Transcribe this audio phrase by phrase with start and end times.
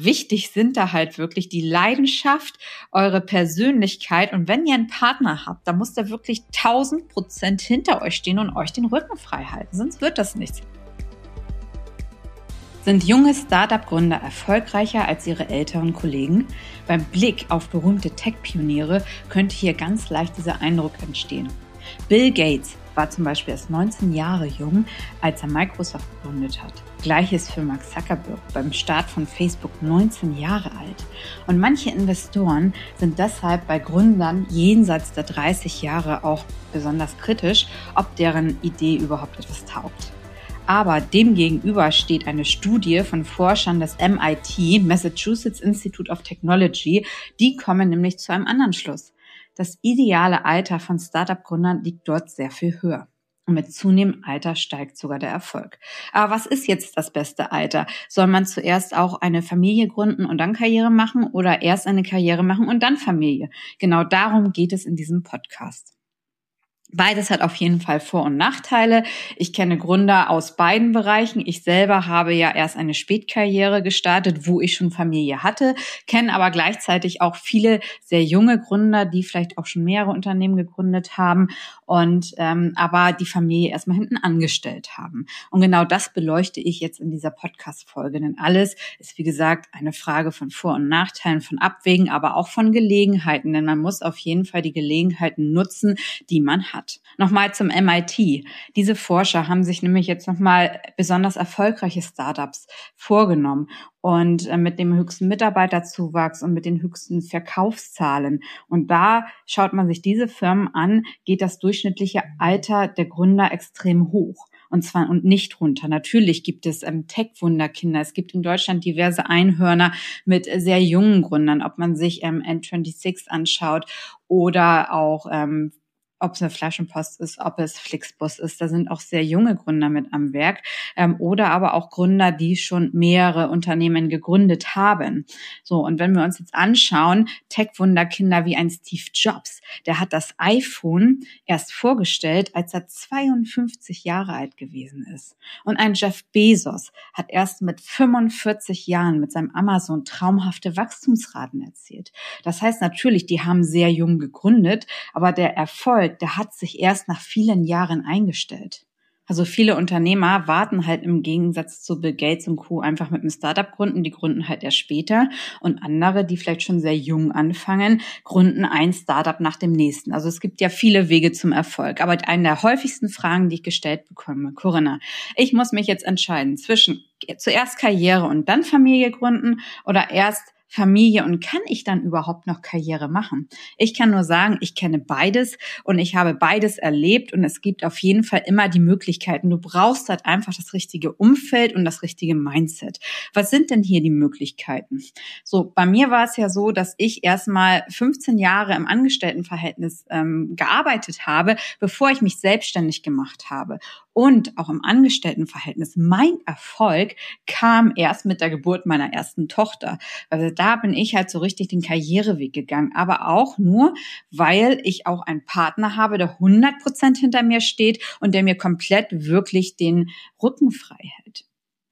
[0.00, 2.56] Wichtig sind da halt wirklich die Leidenschaft,
[2.92, 4.32] eure Persönlichkeit.
[4.32, 8.38] Und wenn ihr einen Partner habt, dann muss der wirklich 1000 Prozent hinter euch stehen
[8.38, 9.76] und euch den Rücken frei halten.
[9.76, 10.62] Sonst wird das nichts.
[12.84, 16.46] Sind junge Startup-Gründer erfolgreicher als ihre älteren Kollegen?
[16.86, 21.48] Beim Blick auf berühmte Tech-Pioniere könnte hier ganz leicht dieser Eindruck entstehen.
[22.08, 24.84] Bill Gates war zum Beispiel erst 19 Jahre jung,
[25.20, 26.72] als er Microsoft gegründet hat.
[27.00, 31.06] Gleiches für Mark Zuckerberg, beim Start von Facebook 19 Jahre alt.
[31.46, 38.16] Und manche Investoren sind deshalb bei Gründern jenseits der 30 Jahre auch besonders kritisch, ob
[38.16, 40.10] deren Idee überhaupt etwas taugt.
[40.66, 47.06] Aber demgegenüber steht eine Studie von Forschern des MIT, Massachusetts Institute of Technology.
[47.38, 49.12] Die kommen nämlich zu einem anderen Schluss.
[49.58, 53.08] Das ideale Alter von Startup-Gründern liegt dort sehr viel höher.
[53.44, 55.80] Und mit zunehmendem Alter steigt sogar der Erfolg.
[56.12, 57.86] Aber was ist jetzt das beste Alter?
[58.08, 62.44] Soll man zuerst auch eine Familie gründen und dann Karriere machen oder erst eine Karriere
[62.44, 63.50] machen und dann Familie?
[63.80, 65.97] Genau darum geht es in diesem Podcast.
[66.90, 69.02] Beides hat auf jeden Fall Vor- und Nachteile.
[69.36, 71.42] Ich kenne Gründer aus beiden Bereichen.
[71.44, 75.74] Ich selber habe ja erst eine Spätkarriere gestartet, wo ich schon Familie hatte,
[76.06, 81.18] kenne aber gleichzeitig auch viele sehr junge Gründer, die vielleicht auch schon mehrere Unternehmen gegründet
[81.18, 81.48] haben
[81.84, 85.26] und ähm, aber die Familie erstmal hinten angestellt haben.
[85.50, 88.18] Und genau das beleuchte ich jetzt in dieser Podcast-Folge.
[88.20, 92.48] Denn alles ist, wie gesagt, eine Frage von Vor- und Nachteilen, von Abwägen, aber auch
[92.48, 93.52] von Gelegenheiten.
[93.52, 95.96] Denn man muss auf jeden Fall die Gelegenheiten nutzen,
[96.30, 97.00] die man hat hat.
[97.18, 98.46] Nochmal zum MIT.
[98.76, 103.68] Diese Forscher haben sich nämlich jetzt nochmal besonders erfolgreiche Startups vorgenommen
[104.00, 108.40] und äh, mit dem höchsten Mitarbeiterzuwachs und mit den höchsten Verkaufszahlen.
[108.68, 114.12] Und da schaut man sich diese Firmen an, geht das durchschnittliche Alter der Gründer extrem
[114.12, 115.88] hoch und zwar und nicht runter.
[115.88, 118.00] Natürlich gibt es ähm, Tech-Wunderkinder.
[118.00, 119.92] Es gibt in Deutschland diverse Einhörner
[120.24, 123.86] mit sehr jungen Gründern, ob man sich ähm, N26 anschaut
[124.26, 125.72] oder auch ähm,
[126.20, 128.60] ob es eine Flaschenpost ist, ob es Flixbus ist.
[128.60, 130.62] Da sind auch sehr junge Gründer mit am Werk
[130.96, 135.26] ähm, oder aber auch Gründer, die schon mehrere Unternehmen gegründet haben.
[135.62, 140.34] So, und wenn wir uns jetzt anschauen, Tech-Wunderkinder wie ein Steve Jobs, der hat das
[140.38, 145.36] iPhone erst vorgestellt, als er 52 Jahre alt gewesen ist.
[145.64, 152.12] Und ein Jeff Bezos hat erst mit 45 Jahren mit seinem Amazon traumhafte Wachstumsraten erzielt.
[152.42, 156.80] Das heißt natürlich, die haben sehr jung gegründet, aber der Erfolg Erfolg, der hat sich
[156.80, 158.84] erst nach vielen Jahren eingestellt.
[159.26, 162.80] Also viele Unternehmer warten halt im Gegensatz zu Bill Gates und Co.
[162.80, 165.28] einfach mit einem Startup gründen, die gründen halt erst später.
[165.60, 170.12] Und andere, die vielleicht schon sehr jung anfangen, gründen ein Startup nach dem nächsten.
[170.12, 172.00] Also es gibt ja viele Wege zum Erfolg.
[172.00, 174.98] Aber eine der häufigsten Fragen, die ich gestellt bekomme, Corinna,
[175.36, 177.04] ich muss mich jetzt entscheiden zwischen
[177.36, 182.62] zuerst Karriere und dann Familie gründen oder erst Familie und kann ich dann überhaupt noch
[182.62, 183.48] Karriere machen?
[183.76, 187.84] Ich kann nur sagen, ich kenne beides und ich habe beides erlebt und es gibt
[187.84, 189.50] auf jeden Fall immer die Möglichkeiten.
[189.50, 192.98] Du brauchst halt einfach das richtige Umfeld und das richtige Mindset.
[193.34, 195.00] Was sind denn hier die Möglichkeiten?
[195.44, 200.54] So, bei mir war es ja so, dass ich erstmal 15 Jahre im Angestelltenverhältnis ähm,
[200.54, 203.78] gearbeitet habe, bevor ich mich selbstständig gemacht habe
[204.18, 205.94] und auch im Angestelltenverhältnis.
[205.94, 207.14] Mein Erfolg
[207.46, 210.00] kam erst mit der Geburt meiner ersten Tochter.
[210.28, 213.94] Also da bin ich halt so richtig den Karriereweg gegangen, aber auch nur,
[214.32, 218.56] weil ich auch einen Partner habe, der 100 Prozent hinter mir steht und der mir
[218.56, 220.10] komplett wirklich den
[220.42, 221.47] Rücken frei hält.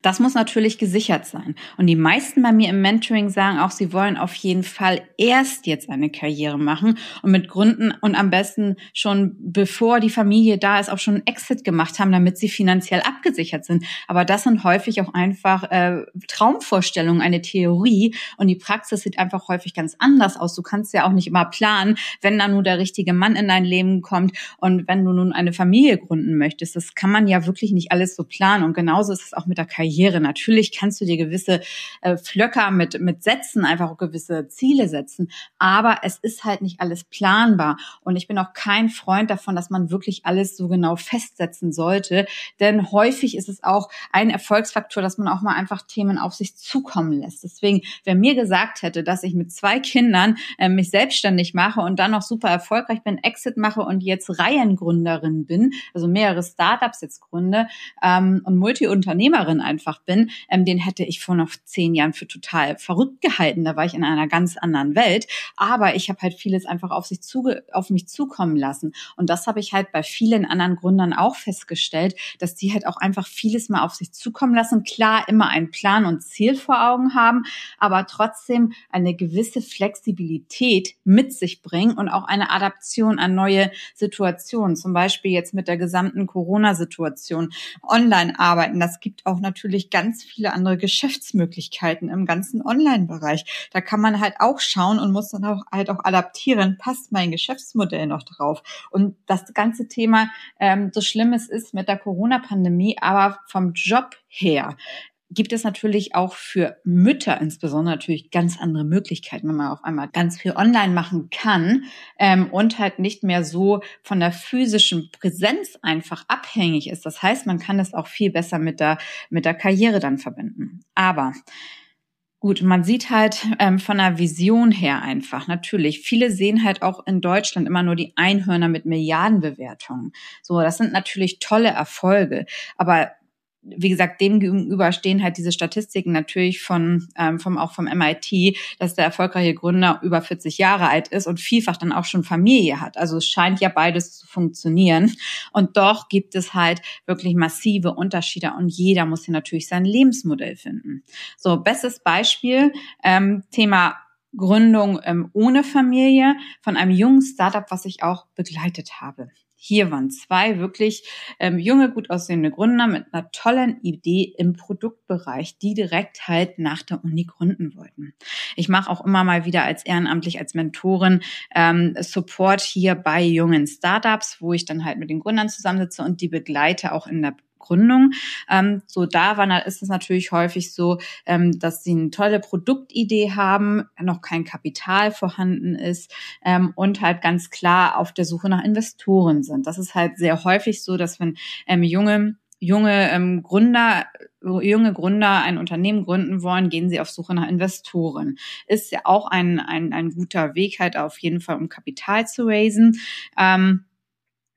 [0.07, 1.57] Das muss natürlich gesichert sein.
[1.79, 5.67] Und die meisten bei mir im Mentoring sagen auch, sie wollen auf jeden Fall erst
[5.67, 10.79] jetzt eine Karriere machen und mit Gründen und am besten schon bevor die Familie da
[10.79, 13.85] ist, auch schon einen Exit gemacht haben, damit sie finanziell abgesichert sind.
[14.07, 18.15] Aber das sind häufig auch einfach äh, Traumvorstellungen, eine Theorie.
[18.37, 20.55] Und die Praxis sieht einfach häufig ganz anders aus.
[20.55, 23.65] Du kannst ja auch nicht immer planen, wenn da nur der richtige Mann in dein
[23.65, 26.77] Leben kommt und wenn du nun eine Familie gründen möchtest.
[26.77, 28.63] Das kann man ja wirklich nicht alles so planen.
[28.63, 29.96] Und genauso ist es auch mit der Karriere.
[29.97, 30.21] Karriere.
[30.21, 31.61] Natürlich kannst du dir gewisse
[32.03, 36.81] äh, Flöcker mit, mit Sätzen, einfach auch gewisse Ziele setzen, aber es ist halt nicht
[36.81, 37.79] alles planbar.
[38.03, 42.27] Und ich bin auch kein Freund davon, dass man wirklich alles so genau festsetzen sollte,
[42.61, 46.57] denn häufig ist es auch ein Erfolgsfaktor, dass man auch mal einfach Themen auf sich
[46.57, 47.45] zukommen lässt.
[47.45, 51.99] Deswegen, wer mir gesagt hätte, dass ich mit zwei Kindern äh, mich selbstständig mache und
[51.99, 57.21] dann noch super erfolgreich bin, Exit mache und jetzt Reihengründerin bin, also mehrere Startups jetzt
[57.21, 57.67] gründe
[58.03, 62.27] ähm, und Multiunternehmerin einfach einfach bin, ähm, den hätte ich vor noch zehn Jahren für
[62.27, 63.63] total verrückt gehalten.
[63.63, 65.27] Da war ich in einer ganz anderen Welt.
[65.57, 68.95] Aber ich habe halt vieles einfach auf sich zuge auf mich zukommen lassen.
[69.17, 72.97] Und das habe ich halt bei vielen anderen Gründern auch festgestellt, dass die halt auch
[72.97, 74.83] einfach vieles mal auf sich zukommen lassen.
[74.83, 77.45] Klar, immer einen Plan und Ziel vor Augen haben,
[77.79, 84.77] aber trotzdem eine gewisse Flexibilität mit sich bringen und auch eine Adaption an neue Situationen.
[84.77, 87.53] Zum Beispiel jetzt mit der gesamten Corona-Situation.
[87.83, 93.69] Online arbeiten, das gibt auch natürlich ganz viele andere Geschäftsmöglichkeiten im ganzen Online-Bereich.
[93.73, 96.77] Da kann man halt auch schauen und muss dann auch halt auch adaptieren.
[96.79, 98.63] Passt mein Geschäftsmodell noch drauf?
[98.91, 100.31] Und das ganze Thema,
[100.61, 104.77] ähm, so schlimm es ist mit der Corona-Pandemie, aber vom Job her
[105.31, 110.09] gibt es natürlich auch für Mütter insbesondere natürlich ganz andere Möglichkeiten, wenn man auf einmal
[110.09, 111.85] ganz viel online machen kann
[112.19, 117.05] ähm, und halt nicht mehr so von der physischen Präsenz einfach abhängig ist.
[117.05, 120.81] Das heißt, man kann es auch viel besser mit der, mit der Karriere dann verbinden.
[120.95, 121.33] Aber
[122.39, 126.01] Gut, man sieht halt ähm, von der Vision her einfach, natürlich.
[126.01, 130.13] Viele sehen halt auch in Deutschland immer nur die Einhörner mit Milliardenbewertungen.
[130.43, 132.45] So, das sind natürlich tolle Erfolge.
[132.77, 133.11] Aber
[133.77, 138.57] wie gesagt, dem gegenüber stehen halt diese Statistiken natürlich von, ähm, vom, auch vom MIT,
[138.79, 142.81] dass der erfolgreiche Gründer über 40 Jahre alt ist und vielfach dann auch schon Familie
[142.81, 142.97] hat.
[142.97, 145.13] Also es scheint ja beides zu funktionieren.
[145.53, 150.57] Und doch gibt es halt wirklich massive Unterschiede und jeder muss hier natürlich sein Lebensmodell
[150.57, 151.03] finden.
[151.37, 152.73] So, bestes Beispiel,
[153.03, 153.97] ähm, Thema
[154.37, 159.31] Gründung ähm, ohne Familie von einem jungen Startup, was ich auch begleitet habe.
[159.57, 161.09] Hier waren zwei wirklich
[161.41, 166.83] ähm, junge, gut aussehende Gründer mit einer tollen Idee im Produktbereich, die direkt halt nach
[166.83, 168.15] der Uni gründen wollten.
[168.55, 171.23] Ich mache auch immer mal wieder als ehrenamtlich, als Mentorin
[171.55, 176.21] ähm, Support hier bei jungen Startups, wo ich dann halt mit den Gründern zusammensitze und
[176.21, 177.37] die begleite auch in der
[177.67, 178.13] Gründung.
[178.49, 183.33] Ähm, so da war, ist es natürlich häufig so, ähm, dass sie eine tolle Produktidee
[183.33, 186.15] haben, noch kein Kapital vorhanden ist
[186.45, 189.67] ähm, und halt ganz klar auf der Suche nach Investoren sind.
[189.67, 191.37] Das ist halt sehr häufig so, dass wenn
[191.67, 194.07] ähm, junge junge ähm, Gründer
[194.43, 198.37] junge Gründer ein Unternehmen gründen wollen, gehen sie auf Suche nach Investoren.
[198.67, 202.45] Ist ja auch ein, ein, ein guter Weg halt auf jeden Fall, um Kapital zu
[202.47, 203.01] raisen.
[203.37, 203.87] Ähm,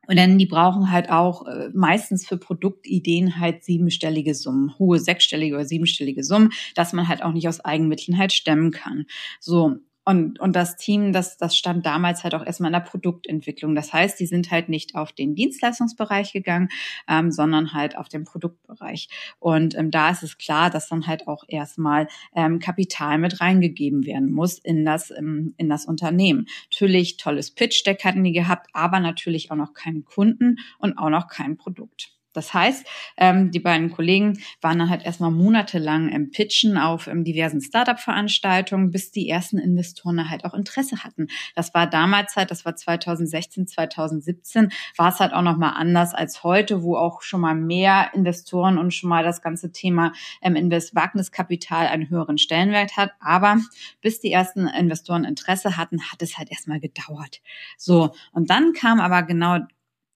[0.10, 5.54] und dann die brauchen halt auch äh, meistens für Produktideen halt siebenstellige Summen, hohe sechsstellige
[5.54, 9.06] oder siebenstellige Summen, dass man halt auch nicht aus Eigenmitteln halt stemmen kann.
[9.40, 13.76] So, und, und das Team, das, das stand damals halt auch erstmal in der Produktentwicklung.
[13.76, 16.70] Das heißt, die sind halt nicht auf den Dienstleistungsbereich gegangen,
[17.08, 19.10] ähm, sondern halt auf den Produktbereich.
[19.40, 24.06] Und ähm, da ist es klar, dass dann halt auch erstmal ähm, Kapital mit reingegeben
[24.06, 26.48] werden muss in das, ähm, in das Unternehmen.
[26.72, 31.28] Natürlich tolles Pitch-Deck hatten die gehabt, aber natürlich auch noch keinen Kunden und auch noch
[31.28, 32.19] kein Produkt.
[32.40, 32.88] Das heißt,
[33.18, 38.92] ähm, die beiden Kollegen waren dann halt erstmal monatelang im Pitchen auf ähm, diversen Startup-Veranstaltungen,
[38.92, 41.28] bis die ersten Investoren halt auch Interesse hatten.
[41.54, 46.42] Das war damals halt, das war 2016, 2017, war es halt auch nochmal anders als
[46.42, 50.96] heute, wo auch schon mal mehr Investoren und schon mal das ganze Thema ähm, Invest
[50.96, 53.12] Wagniskapital einen höheren Stellenwert hat.
[53.20, 53.58] Aber
[54.00, 57.42] bis die ersten Investoren Interesse hatten, hat es halt erstmal gedauert.
[57.76, 59.60] So, und dann kam aber genau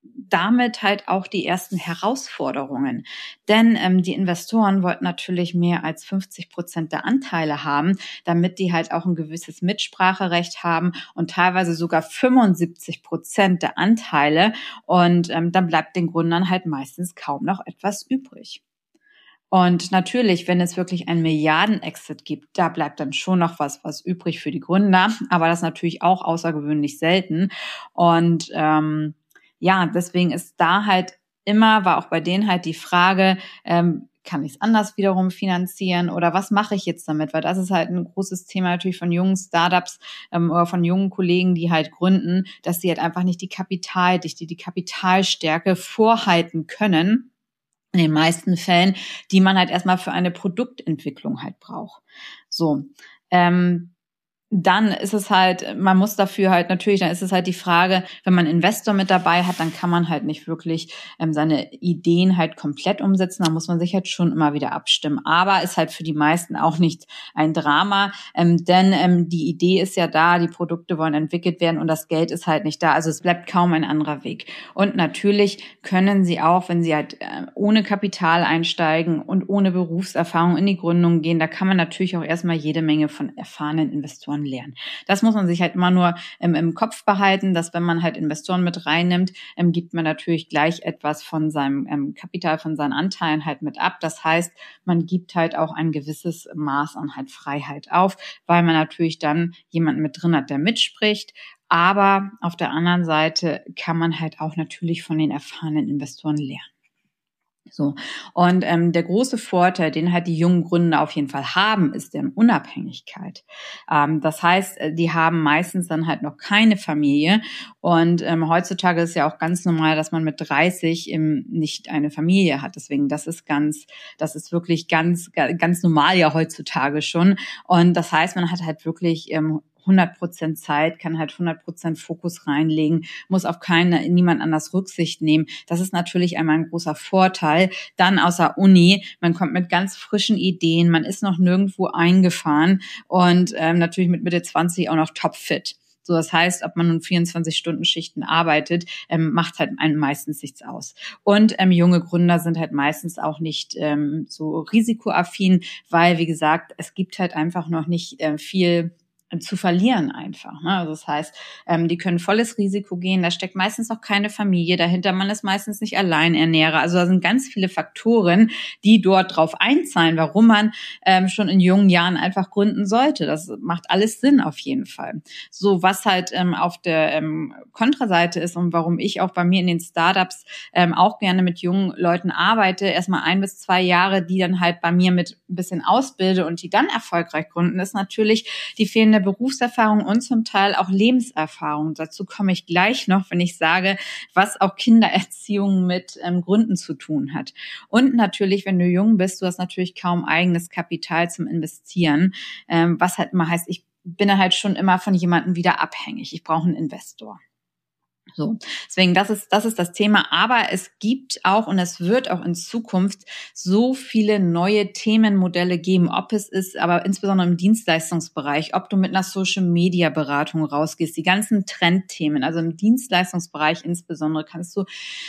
[0.04, 3.06] damit halt auch die ersten Herausforderungen.
[3.48, 8.74] Denn ähm, die Investoren wollten natürlich mehr als 50 Prozent der Anteile haben, damit die
[8.74, 14.54] halt auch ein gewisses Mitspracherecht haben und teilweise sogar 75 Prozent der Anteile.
[14.86, 18.64] Und ähm, dann bleibt den Gründern halt meistens kaum noch etwas übrig.
[19.50, 24.04] Und natürlich, wenn es wirklich einen Milliarden-Exit gibt, da bleibt dann schon noch was, was
[24.04, 25.12] übrig für die Gründer.
[25.30, 27.50] Aber das natürlich auch außergewöhnlich selten.
[27.94, 29.14] Und ähm,
[29.64, 34.44] ja, deswegen ist da halt immer, war auch bei denen halt die Frage, ähm, kann
[34.44, 37.34] ich es anders wiederum finanzieren oder was mache ich jetzt damit?
[37.34, 40.00] Weil das ist halt ein großes Thema natürlich von jungen Startups
[40.34, 44.46] ähm, oder von jungen Kollegen, die halt gründen, dass sie halt einfach nicht die Kapitaldichte,
[44.46, 47.32] die Kapitalstärke vorhalten können.
[47.94, 48.96] In den meisten Fällen,
[49.32, 52.02] die man halt erstmal für eine Produktentwicklung halt braucht.
[52.50, 52.84] So.
[53.32, 53.93] Ähm,
[54.56, 58.04] dann ist es halt, man muss dafür halt natürlich, dann ist es halt die Frage,
[58.24, 62.38] wenn man Investor mit dabei hat, dann kann man halt nicht wirklich ähm, seine Ideen
[62.38, 63.44] halt komplett umsetzen.
[63.44, 65.26] Da muss man sich halt schon immer wieder abstimmen.
[65.26, 69.82] Aber ist halt für die meisten auch nicht ein Drama, ähm, denn ähm, die Idee
[69.82, 72.94] ist ja da, die Produkte wollen entwickelt werden und das Geld ist halt nicht da.
[72.94, 74.46] Also es bleibt kaum ein anderer Weg.
[74.76, 80.58] Und natürlich können sie auch, wenn sie halt äh, ohne Kapital einsteigen und ohne Berufserfahrung
[80.58, 84.43] in die Gründung gehen, da kann man natürlich auch erstmal jede Menge von erfahrenen Investoren
[84.44, 84.76] Investoren lernen.
[85.08, 88.18] Das muss man sich halt immer nur ähm, im Kopf behalten, dass wenn man halt
[88.18, 92.94] Investoren mit reinnimmt, ähm, gibt man natürlich gleich etwas von seinem ähm, Kapital, von seinen
[92.94, 94.00] Anteilen halt mit ab.
[94.02, 94.52] Das heißt,
[94.86, 99.54] man gibt halt auch ein gewisses Maß an halt Freiheit auf, weil man natürlich dann
[99.70, 101.34] jemanden mit drin hat, der mitspricht,
[101.70, 106.73] aber auf der anderen Seite kann man halt auch natürlich von den erfahrenen Investoren lernen.
[107.76, 107.96] So.
[108.36, 112.14] Und ähm, der große Vorteil, den halt die jungen Gründer auf jeden Fall haben, ist
[112.14, 113.44] deren Unabhängigkeit.
[113.92, 117.42] Ähm, das heißt, äh, die haben meistens dann halt noch keine Familie.
[117.82, 122.12] Und ähm, heutzutage ist ja auch ganz normal, dass man mit 30 eben nicht eine
[122.12, 122.76] Familie hat.
[122.76, 123.88] Deswegen, das ist ganz,
[124.20, 127.38] das ist wirklich ganz, ganz normal ja heutzutage schon.
[127.66, 132.00] Und das heißt, man hat halt wirklich ähm, 100 Prozent Zeit, kann halt 100 Prozent
[132.00, 135.46] Fokus reinlegen, muss auf keine, niemand anders Rücksicht nehmen.
[135.68, 137.70] Das ist natürlich einmal ein großer Vorteil.
[137.96, 143.54] Dann außer Uni, man kommt mit ganz frischen Ideen, man ist noch nirgendwo eingefahren und
[143.56, 145.76] ähm, natürlich mit Mitte 20 auch noch topfit.
[146.04, 150.42] So, das heißt, ob man nun 24 Stunden Schichten arbeitet, ähm, macht halt einem meistens
[150.42, 150.96] nichts aus.
[151.24, 156.74] Und ähm, junge Gründer sind halt meistens auch nicht ähm, so risikoaffin, weil, wie gesagt,
[156.78, 158.94] es gibt halt einfach noch nicht äh, viel
[159.42, 160.62] zu verlieren einfach.
[160.62, 160.78] Ne?
[160.78, 161.36] Also das heißt,
[161.68, 163.24] ähm, die können volles Risiko gehen.
[163.24, 165.12] Da steckt meistens auch keine Familie dahinter.
[165.14, 166.80] Man ist meistens nicht Alleinernährer.
[166.80, 168.52] Also da sind ganz viele Faktoren,
[168.84, 170.72] die dort drauf einzahlen, warum man
[171.06, 173.26] ähm, schon in jungen Jahren einfach gründen sollte.
[173.26, 175.22] Das macht alles Sinn auf jeden Fall.
[175.50, 179.62] So was halt ähm, auf der ähm, Kontraseite ist und warum ich auch bei mir
[179.62, 184.24] in den Startups ähm, auch gerne mit jungen Leuten arbeite, erstmal ein bis zwei Jahre,
[184.24, 187.94] die dann halt bei mir mit ein bisschen ausbilde und die dann erfolgreich gründen, ist
[187.94, 191.94] natürlich die fehlende Berufserfahrung und zum Teil auch Lebenserfahrung.
[191.96, 193.98] Dazu komme ich gleich noch, wenn ich sage,
[194.34, 197.54] was auch Kindererziehung mit ähm, Gründen zu tun hat.
[197.90, 202.34] Und natürlich, wenn du jung bist, du hast natürlich kaum eigenes Kapital zum Investieren,
[202.68, 206.34] ähm, was halt immer heißt, ich bin halt schon immer von jemandem wieder abhängig.
[206.34, 207.40] Ich brauche einen Investor.
[208.36, 210.32] So, deswegen, das ist, das ist das Thema.
[210.32, 216.10] Aber es gibt auch und es wird auch in Zukunft so viele neue Themenmodelle geben,
[216.10, 221.16] ob es ist, aber insbesondere im Dienstleistungsbereich, ob du mit einer Social Media Beratung rausgehst,
[221.18, 224.86] die ganzen Trendthemen, also im Dienstleistungsbereich insbesondere kannst du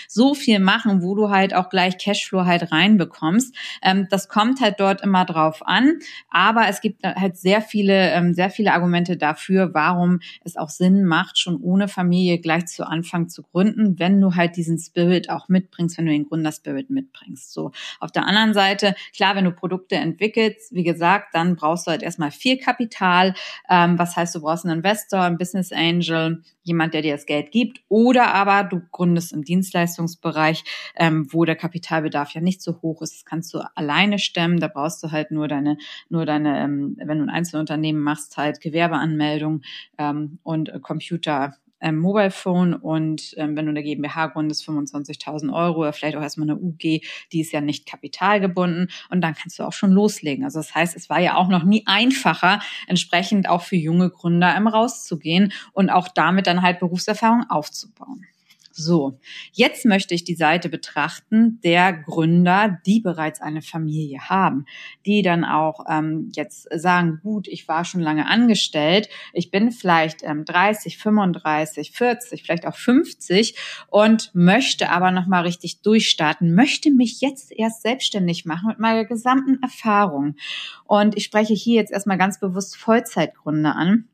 [0.08, 3.54] so viel machen, wo du halt auch gleich Cashflow halt reinbekommst.
[3.82, 5.98] Ähm, das kommt halt dort immer drauf an.
[6.30, 11.04] Aber es gibt halt sehr viele, ähm, sehr viele Argumente dafür, warum es auch Sinn
[11.04, 15.48] macht, schon ohne Familie gleich zu anfangen zu gründen, wenn du halt diesen Spirit auch
[15.48, 17.52] mitbringst, wenn du den Gründerspirit mitbringst.
[17.52, 17.72] So.
[18.00, 22.02] Auf der anderen Seite, klar, wenn du Produkte entwickelst, wie gesagt, dann brauchst du halt
[22.02, 23.34] erstmal viel Kapital.
[23.68, 27.52] Ähm, was heißt, du brauchst einen Investor, einen Business Angel, jemand, der dir das Geld
[27.52, 30.64] gibt, oder aber du gründest im Dienstleistungsbereich,
[30.96, 33.14] ähm, wo der Kapitalbedarf ja nicht so hoch ist.
[33.14, 34.60] Das kannst du alleine stemmen.
[34.60, 35.76] Da brauchst du halt nur deine,
[36.08, 39.62] nur deine, ähm, wenn du ein Einzelunternehmen machst, halt Gewerbeanmeldung
[39.98, 45.80] ähm, und Computer ähm, Mobile Phone und ähm, wenn du eine GmbH gründest, 25.000 Euro
[45.80, 49.64] oder vielleicht auch erstmal eine UG, die ist ja nicht kapitalgebunden und dann kannst du
[49.64, 50.44] auch schon loslegen.
[50.44, 54.56] Also das heißt, es war ja auch noch nie einfacher, entsprechend auch für junge Gründer
[54.56, 58.26] ähm, rauszugehen und auch damit dann halt Berufserfahrung aufzubauen.
[58.76, 59.20] So,
[59.52, 64.66] jetzt möchte ich die Seite betrachten der Gründer, die bereits eine Familie haben,
[65.06, 70.24] die dann auch ähm, jetzt sagen, gut, ich war schon lange angestellt, ich bin vielleicht
[70.24, 73.56] ähm, 30, 35, 40, vielleicht auch 50
[73.90, 79.62] und möchte aber nochmal richtig durchstarten, möchte mich jetzt erst selbstständig machen mit meiner gesamten
[79.62, 80.34] Erfahrung.
[80.82, 84.08] Und ich spreche hier jetzt erstmal ganz bewusst Vollzeitgründer an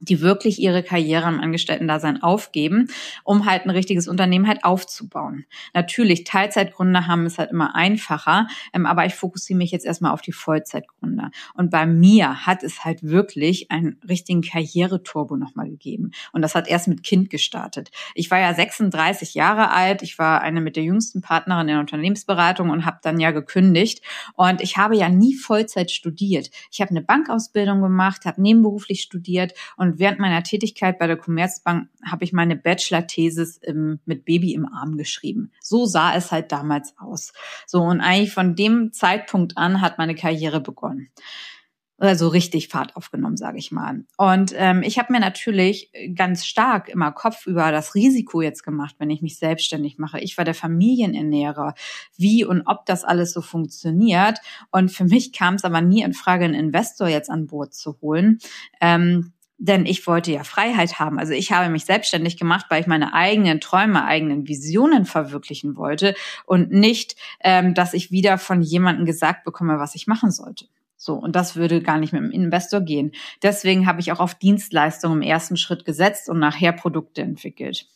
[0.00, 2.88] die wirklich ihre Karriere im Angestellten-Dasein aufgeben,
[3.24, 5.44] um halt ein richtiges Unternehmen halt aufzubauen.
[5.74, 10.22] Natürlich, Teilzeitgründer haben es halt immer einfacher, ähm, aber ich fokussiere mich jetzt erstmal auf
[10.22, 11.30] die Vollzeitgründer.
[11.54, 16.10] Und bei mir hat es halt wirklich einen richtigen Karriereturbo nochmal gegeben.
[16.32, 17.90] Und das hat erst mit Kind gestartet.
[18.14, 21.80] Ich war ja 36 Jahre alt, ich war eine mit der jüngsten Partnerin in der
[21.80, 24.02] Unternehmensberatung und habe dann ja gekündigt.
[24.34, 26.50] Und ich habe ja nie Vollzeit studiert.
[26.70, 31.16] Ich habe eine Bankausbildung gemacht, habe nebenberuflich studiert und und während meiner Tätigkeit bei der
[31.16, 33.60] Commerzbank habe ich meine Bachelor-Thesis
[34.04, 35.52] mit Baby im Arm geschrieben.
[35.60, 37.32] So sah es halt damals aus.
[37.66, 41.10] So, und eigentlich von dem Zeitpunkt an hat meine Karriere begonnen
[41.98, 44.04] also richtig Fahrt aufgenommen, sage ich mal.
[44.18, 48.96] Und ähm, ich habe mir natürlich ganz stark immer Kopf über das Risiko jetzt gemacht,
[48.98, 50.20] wenn ich mich selbstständig mache.
[50.20, 51.74] Ich war der Familienernährer,
[52.16, 54.38] wie und ob das alles so funktioniert.
[54.70, 57.98] Und für mich kam es aber nie in Frage, einen Investor jetzt an Bord zu
[58.02, 58.38] holen.
[58.80, 61.18] Ähm, denn ich wollte ja Freiheit haben.
[61.18, 66.14] Also ich habe mich selbstständig gemacht, weil ich meine eigenen Träume, eigenen Visionen verwirklichen wollte
[66.44, 70.66] und nicht, ähm, dass ich wieder von jemandem gesagt bekomme, was ich machen sollte.
[70.96, 73.12] So, und das würde gar nicht mit dem Investor gehen.
[73.42, 77.86] Deswegen habe ich auch auf Dienstleistungen im ersten Schritt gesetzt und nachher Produkte entwickelt.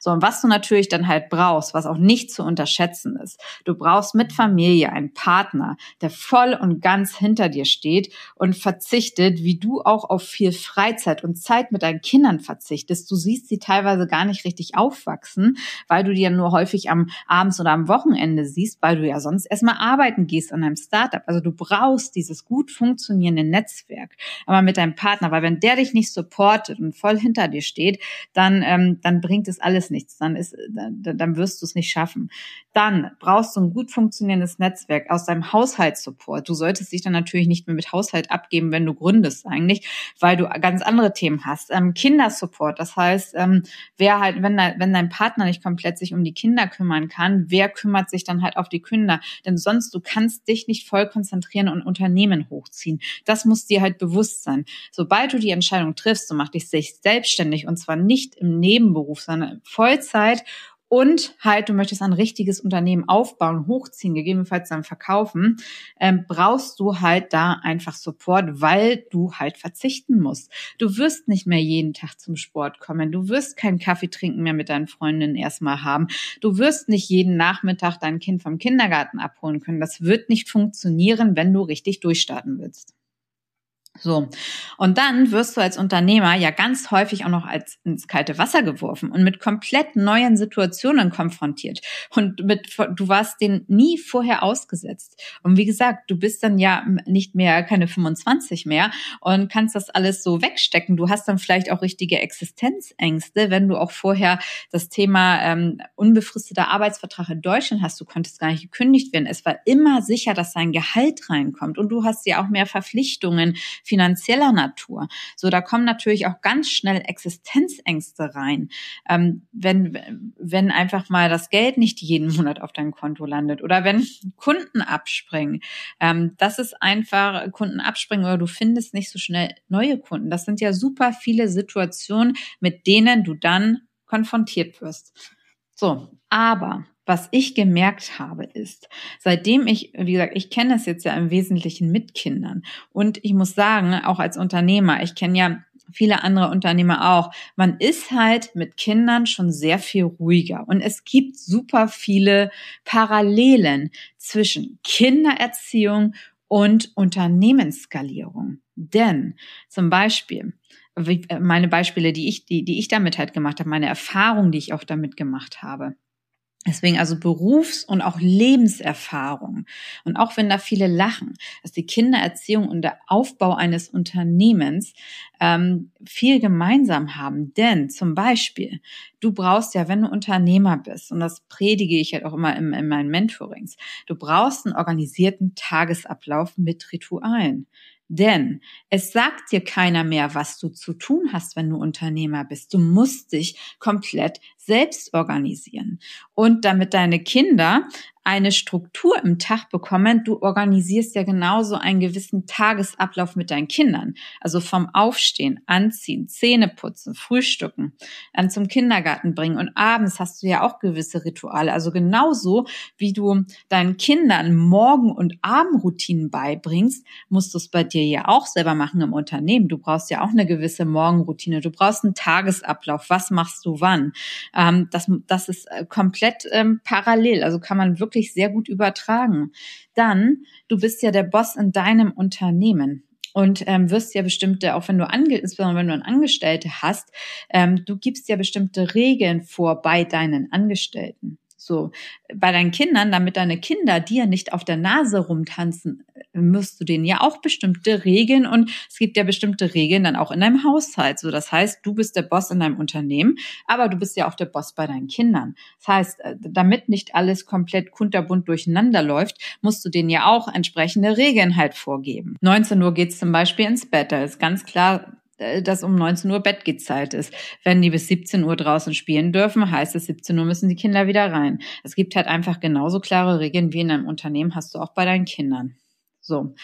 [0.00, 3.74] So, und was du natürlich dann halt brauchst, was auch nicht zu unterschätzen ist, du
[3.74, 9.58] brauchst mit Familie einen Partner, der voll und ganz hinter dir steht und verzichtet, wie
[9.58, 13.10] du auch auf viel Freizeit und Zeit mit deinen Kindern verzichtest.
[13.10, 15.56] Du siehst sie teilweise gar nicht richtig aufwachsen,
[15.88, 19.20] weil du die ja nur häufig am Abends oder am Wochenende siehst, weil du ja
[19.20, 21.22] sonst erstmal arbeiten gehst an einem Startup.
[21.26, 24.16] Also du brauchst dieses gut funktionierende Netzwerk,
[24.46, 28.02] aber mit deinem Partner, weil wenn der dich nicht supportet und voll hinter dir steht,
[28.32, 31.90] dann, ähm, dann bringt es alles nichts, dann ist, dann, dann wirst du es nicht
[31.90, 32.30] schaffen.
[32.74, 36.48] Dann brauchst du ein gut funktionierendes Netzwerk aus deinem Haushaltssupport.
[36.48, 39.88] Du solltest dich dann natürlich nicht mehr mit Haushalt abgeben, wenn du gründest eigentlich,
[40.18, 41.70] weil du ganz andere Themen hast.
[41.70, 43.62] Ähm, Kindersupport, das heißt, ähm,
[43.96, 47.44] wer halt, wenn, da, wenn dein Partner nicht komplett sich um die Kinder kümmern kann,
[47.46, 49.20] wer kümmert sich dann halt auf die Kinder?
[49.46, 53.00] Denn sonst, du kannst dich nicht voll konzentrieren und Unternehmen hochziehen.
[53.24, 54.64] Das muss dir halt bewusst sein.
[54.90, 59.60] Sobald du die Entscheidung triffst, du machst dich selbstständig und zwar nicht im Nebenberuf, sondern
[59.62, 60.42] Vollzeit
[60.94, 65.56] und halt, du möchtest ein richtiges Unternehmen aufbauen, hochziehen, gegebenenfalls dann verkaufen,
[65.98, 70.52] ähm, brauchst du halt da einfach Support, weil du halt verzichten musst.
[70.78, 73.10] Du wirst nicht mehr jeden Tag zum Sport kommen.
[73.10, 76.06] Du wirst keinen Kaffee trinken mehr mit deinen Freundinnen erstmal haben.
[76.40, 79.80] Du wirst nicht jeden Nachmittag dein Kind vom Kindergarten abholen können.
[79.80, 82.94] Das wird nicht funktionieren, wenn du richtig durchstarten willst.
[84.00, 84.28] So.
[84.76, 88.64] Und dann wirst du als Unternehmer ja ganz häufig auch noch als ins kalte Wasser
[88.64, 91.80] geworfen und mit komplett neuen Situationen konfrontiert.
[92.10, 95.22] Und mit, du warst denen nie vorher ausgesetzt.
[95.44, 99.90] Und wie gesagt, du bist dann ja nicht mehr keine 25 mehr und kannst das
[99.90, 100.96] alles so wegstecken.
[100.96, 104.40] Du hast dann vielleicht auch richtige Existenzängste, wenn du auch vorher
[104.72, 108.00] das Thema ähm, unbefristeter Arbeitsvertrag in Deutschland hast.
[108.00, 109.26] Du konntest gar nicht gekündigt werden.
[109.26, 113.54] Es war immer sicher, dass dein Gehalt reinkommt und du hast ja auch mehr Verpflichtungen
[113.84, 115.08] finanzieller Natur.
[115.36, 118.68] So, da kommen natürlich auch ganz schnell Existenzängste rein,
[119.08, 123.84] ähm, wenn, wenn einfach mal das Geld nicht jeden Monat auf dein Konto landet oder
[123.84, 125.60] wenn Kunden abspringen.
[126.00, 130.30] Ähm, das ist einfach Kunden abspringen oder du findest nicht so schnell neue Kunden.
[130.30, 135.34] Das sind ja super viele Situationen, mit denen du dann konfrontiert wirst.
[135.74, 141.04] So, aber was ich gemerkt habe, ist, seitdem ich, wie gesagt, ich kenne es jetzt
[141.04, 145.64] ja im Wesentlichen mit Kindern und ich muss sagen, auch als Unternehmer, ich kenne ja
[145.92, 151.04] viele andere Unternehmer auch, man ist halt mit Kindern schon sehr viel ruhiger und es
[151.04, 152.50] gibt super viele
[152.84, 156.14] Parallelen zwischen Kindererziehung
[156.48, 158.58] und Unternehmensskalierung.
[158.76, 159.34] Denn
[159.68, 160.54] zum Beispiel,
[161.40, 164.72] meine Beispiele, die ich, die, die ich damit halt gemacht habe, meine Erfahrung, die ich
[164.72, 165.96] auch damit gemacht habe.
[166.66, 169.66] Deswegen also Berufs- und auch Lebenserfahrung.
[170.04, 174.94] Und auch wenn da viele lachen, dass die Kindererziehung und der Aufbau eines Unternehmens
[175.40, 177.52] ähm, viel gemeinsam haben.
[177.54, 178.80] Denn zum Beispiel,
[179.20, 182.72] du brauchst ja, wenn du Unternehmer bist, und das predige ich halt auch immer in,
[182.72, 187.66] in meinen Mentorings, du brauchst einen organisierten Tagesablauf mit Ritualen.
[188.08, 192.74] Denn es sagt dir keiner mehr, was du zu tun hast, wenn du Unternehmer bist.
[192.74, 196.00] Du musst dich komplett selbst organisieren.
[196.34, 197.88] Und damit deine Kinder
[198.24, 200.24] eine Struktur im Tag bekommen.
[200.24, 204.14] Du organisierst ja genauso einen gewissen Tagesablauf mit deinen Kindern.
[204.40, 207.92] Also vom Aufstehen, Anziehen, Zähne putzen, Frühstücken,
[208.32, 211.72] dann zum Kindergarten bringen und abends hast du ja auch gewisse Rituale.
[211.72, 218.04] Also genauso wie du deinen Kindern Morgen- und Abendroutinen beibringst, musst du es bei dir
[218.04, 219.68] ja auch selber machen im Unternehmen.
[219.68, 221.60] Du brauchst ja auch eine gewisse Morgenroutine.
[221.60, 223.10] Du brauchst einen Tagesablauf.
[223.10, 224.12] Was machst du wann?
[224.54, 227.44] Ähm, das, das ist äh, komplett ähm, parallel.
[227.44, 229.52] Also kann man wirklich wirklich sehr gut übertragen.
[229.94, 234.86] Dann, du bist ja der Boss in deinem Unternehmen und ähm, wirst ja bestimmte, auch
[234.88, 237.10] wenn du ange insbesondere wenn du einen Angestellte hast,
[237.50, 241.38] ähm, du gibst ja bestimmte Regeln vor bei deinen Angestellten.
[241.64, 241.92] So,
[242.34, 247.04] bei deinen Kindern, damit deine Kinder dir nicht auf der Nase rumtanzen, musst du denen
[247.04, 251.18] ja auch bestimmte Regeln und es gibt ja bestimmte Regeln dann auch in deinem Haushalt.
[251.18, 254.34] So, das heißt, du bist der Boss in deinem Unternehmen, aber du bist ja auch
[254.34, 255.54] der Boss bei deinen Kindern.
[255.78, 260.48] Das heißt, äh, damit nicht alles komplett kunterbunt durcheinander läuft, musst du denen ja auch
[260.48, 262.36] entsprechende Regeln halt vorgeben.
[262.40, 264.12] 19 Uhr geht's zum Beispiel ins Bett.
[264.12, 265.13] Da ist ganz klar
[265.62, 267.32] dass um 19 Uhr Bettgehzeit ist.
[267.64, 271.06] Wenn die bis 17 Uhr draußen spielen dürfen, heißt es, 17 Uhr müssen die Kinder
[271.06, 271.60] wieder rein.
[271.82, 275.04] Es gibt halt einfach genauso klare Regeln wie in einem Unternehmen hast du auch bei
[275.04, 275.76] deinen Kindern.
[276.20, 276.54] So.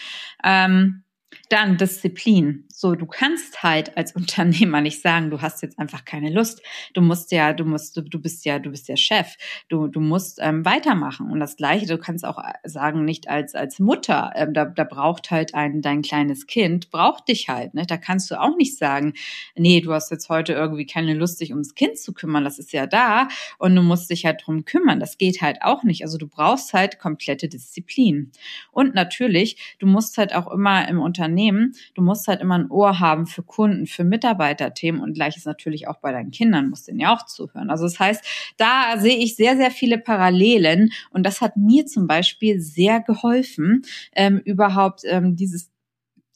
[0.43, 1.03] Ähm,
[1.49, 2.67] Dann Disziplin.
[2.81, 6.63] So, du kannst halt als Unternehmer nicht sagen, du hast jetzt einfach keine Lust.
[6.95, 9.35] Du musst ja, du musst, du, bist ja, du bist ja Chef.
[9.69, 11.29] Du, du musst ähm, weitermachen.
[11.29, 14.31] Und das Gleiche, du kannst auch äh, sagen, nicht als als Mutter.
[14.35, 17.75] Ähm, da, da braucht halt ein dein kleines Kind braucht dich halt.
[17.75, 17.85] Ne?
[17.85, 19.13] Da kannst du auch nicht sagen,
[19.55, 22.43] nee, du hast jetzt heute irgendwie keine Lust, dich ums Kind zu kümmern.
[22.43, 23.27] Das ist ja da
[23.59, 24.99] und du musst dich halt drum kümmern.
[24.99, 26.01] Das geht halt auch nicht.
[26.01, 28.31] Also du brauchst halt komplette Disziplin.
[28.71, 32.99] Und natürlich, du musst halt auch immer im Unternehmen, du musst halt immer ein Ohr
[32.99, 37.13] haben für Kunden, für Mitarbeiterthemen und gleiches natürlich auch bei deinen Kindern, musst denen ja
[37.13, 37.69] auch zuhören.
[37.69, 38.23] Also das heißt,
[38.57, 43.83] da sehe ich sehr, sehr viele Parallelen und das hat mir zum Beispiel sehr geholfen,
[44.15, 45.69] ähm, überhaupt ähm, dieses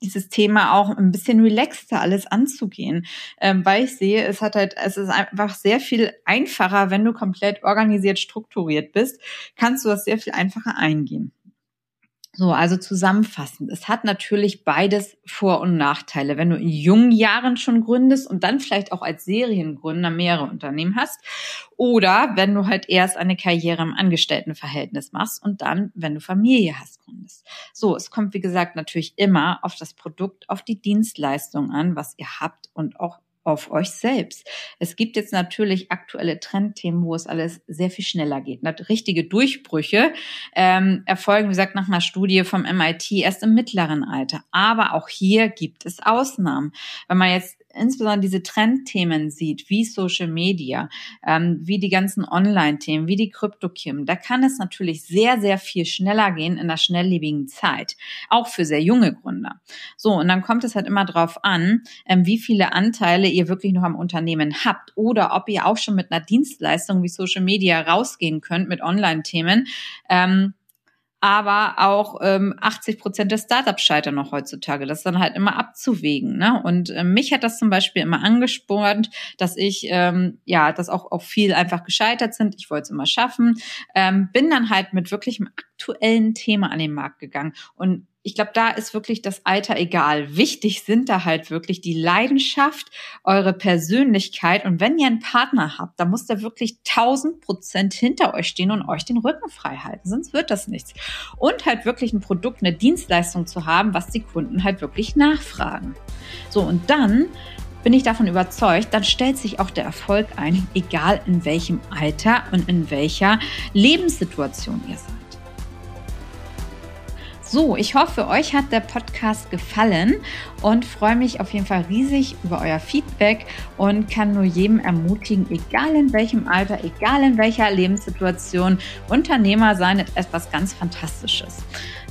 [0.02, 3.06] dieses Thema auch ein bisschen relaxter alles anzugehen,
[3.42, 7.14] ähm, weil ich sehe, es hat halt, es ist einfach sehr viel einfacher, wenn du
[7.14, 9.20] komplett organisiert, strukturiert bist,
[9.56, 11.32] kannst du das sehr viel einfacher eingehen.
[12.38, 13.72] So, also zusammenfassend.
[13.72, 16.36] Es hat natürlich beides Vor- und Nachteile.
[16.36, 20.98] Wenn du in jungen Jahren schon gründest und dann vielleicht auch als Seriengründer mehrere Unternehmen
[20.98, 21.22] hast
[21.78, 26.78] oder wenn du halt erst eine Karriere im Angestelltenverhältnis machst und dann, wenn du Familie
[26.78, 27.48] hast, gründest.
[27.72, 32.16] So, es kommt wie gesagt natürlich immer auf das Produkt, auf die Dienstleistung an, was
[32.18, 34.48] ihr habt und auch auf euch selbst.
[34.80, 38.62] Es gibt jetzt natürlich aktuelle Trendthemen, wo es alles sehr viel schneller geht.
[38.90, 40.14] Richtige Durchbrüche
[40.56, 44.44] ähm, erfolgen, wie gesagt, nach einer Studie vom MIT erst im mittleren Alter.
[44.52, 46.74] Aber auch hier gibt es Ausnahmen.
[47.08, 50.90] Wenn man jetzt insbesondere diese Trendthemen sieht, wie Social Media,
[51.26, 55.86] ähm, wie die ganzen Online-Themen, wie die Krypto-Kim, da kann es natürlich sehr, sehr viel
[55.86, 57.96] schneller gehen in einer schnelllebigen Zeit,
[58.30, 59.62] auch für sehr junge Gründer.
[59.98, 63.74] So, und dann kommt es halt immer drauf an, ähm, wie viele Anteile ihr wirklich
[63.74, 67.82] noch am Unternehmen habt oder ob ihr auch schon mit einer Dienstleistung wie Social Media
[67.82, 69.68] rausgehen könnt mit Online-Themen.
[70.10, 70.54] Ähm,
[71.22, 74.86] aber auch ähm, 80 Prozent der Startups scheitern noch heutzutage.
[74.86, 76.38] Das ist dann halt immer abzuwägen.
[76.38, 76.62] Ne?
[76.64, 81.12] Und äh, mich hat das zum Beispiel immer angespornt, dass ich, ähm, ja, dass auch,
[81.12, 82.56] auch viel einfach gescheitert sind.
[82.58, 83.56] Ich wollte es immer schaffen.
[83.96, 87.54] Ähm, bin dann halt mit wirklichem aktuellen Thema an den Markt gegangen.
[87.76, 90.36] Und ich glaube, da ist wirklich das Alter egal.
[90.36, 92.90] Wichtig sind da halt wirklich die Leidenschaft,
[93.24, 94.66] eure Persönlichkeit.
[94.66, 98.72] Und wenn ihr einen Partner habt, dann muss der wirklich tausend Prozent hinter euch stehen
[98.72, 100.10] und euch den Rücken frei halten.
[100.10, 100.96] Sonst wird das nichts.
[101.38, 105.94] Und halt wirklich ein Produkt, eine Dienstleistung zu haben, was die Kunden halt wirklich nachfragen.
[106.50, 107.28] So, und dann
[107.84, 112.44] bin ich davon überzeugt, dann stellt sich auch der Erfolg ein, egal in welchem Alter
[112.52, 113.38] und in welcher
[113.74, 115.25] Lebenssituation ihr seid.
[117.56, 120.16] So, ich hoffe, euch hat der Podcast gefallen
[120.62, 123.46] und freue mich auf jeden Fall riesig über euer Feedback
[123.78, 130.00] und kann nur jedem ermutigen, egal in welchem Alter, egal in welcher Lebenssituation, Unternehmer sein
[130.00, 131.64] ist etwas ganz Fantastisches.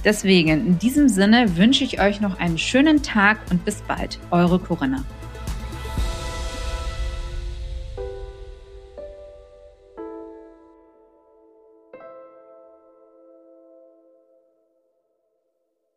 [0.03, 4.19] Deswegen, in diesem Sinne wünsche ich euch noch einen schönen Tag und bis bald.
[4.31, 5.05] Eure Corinna.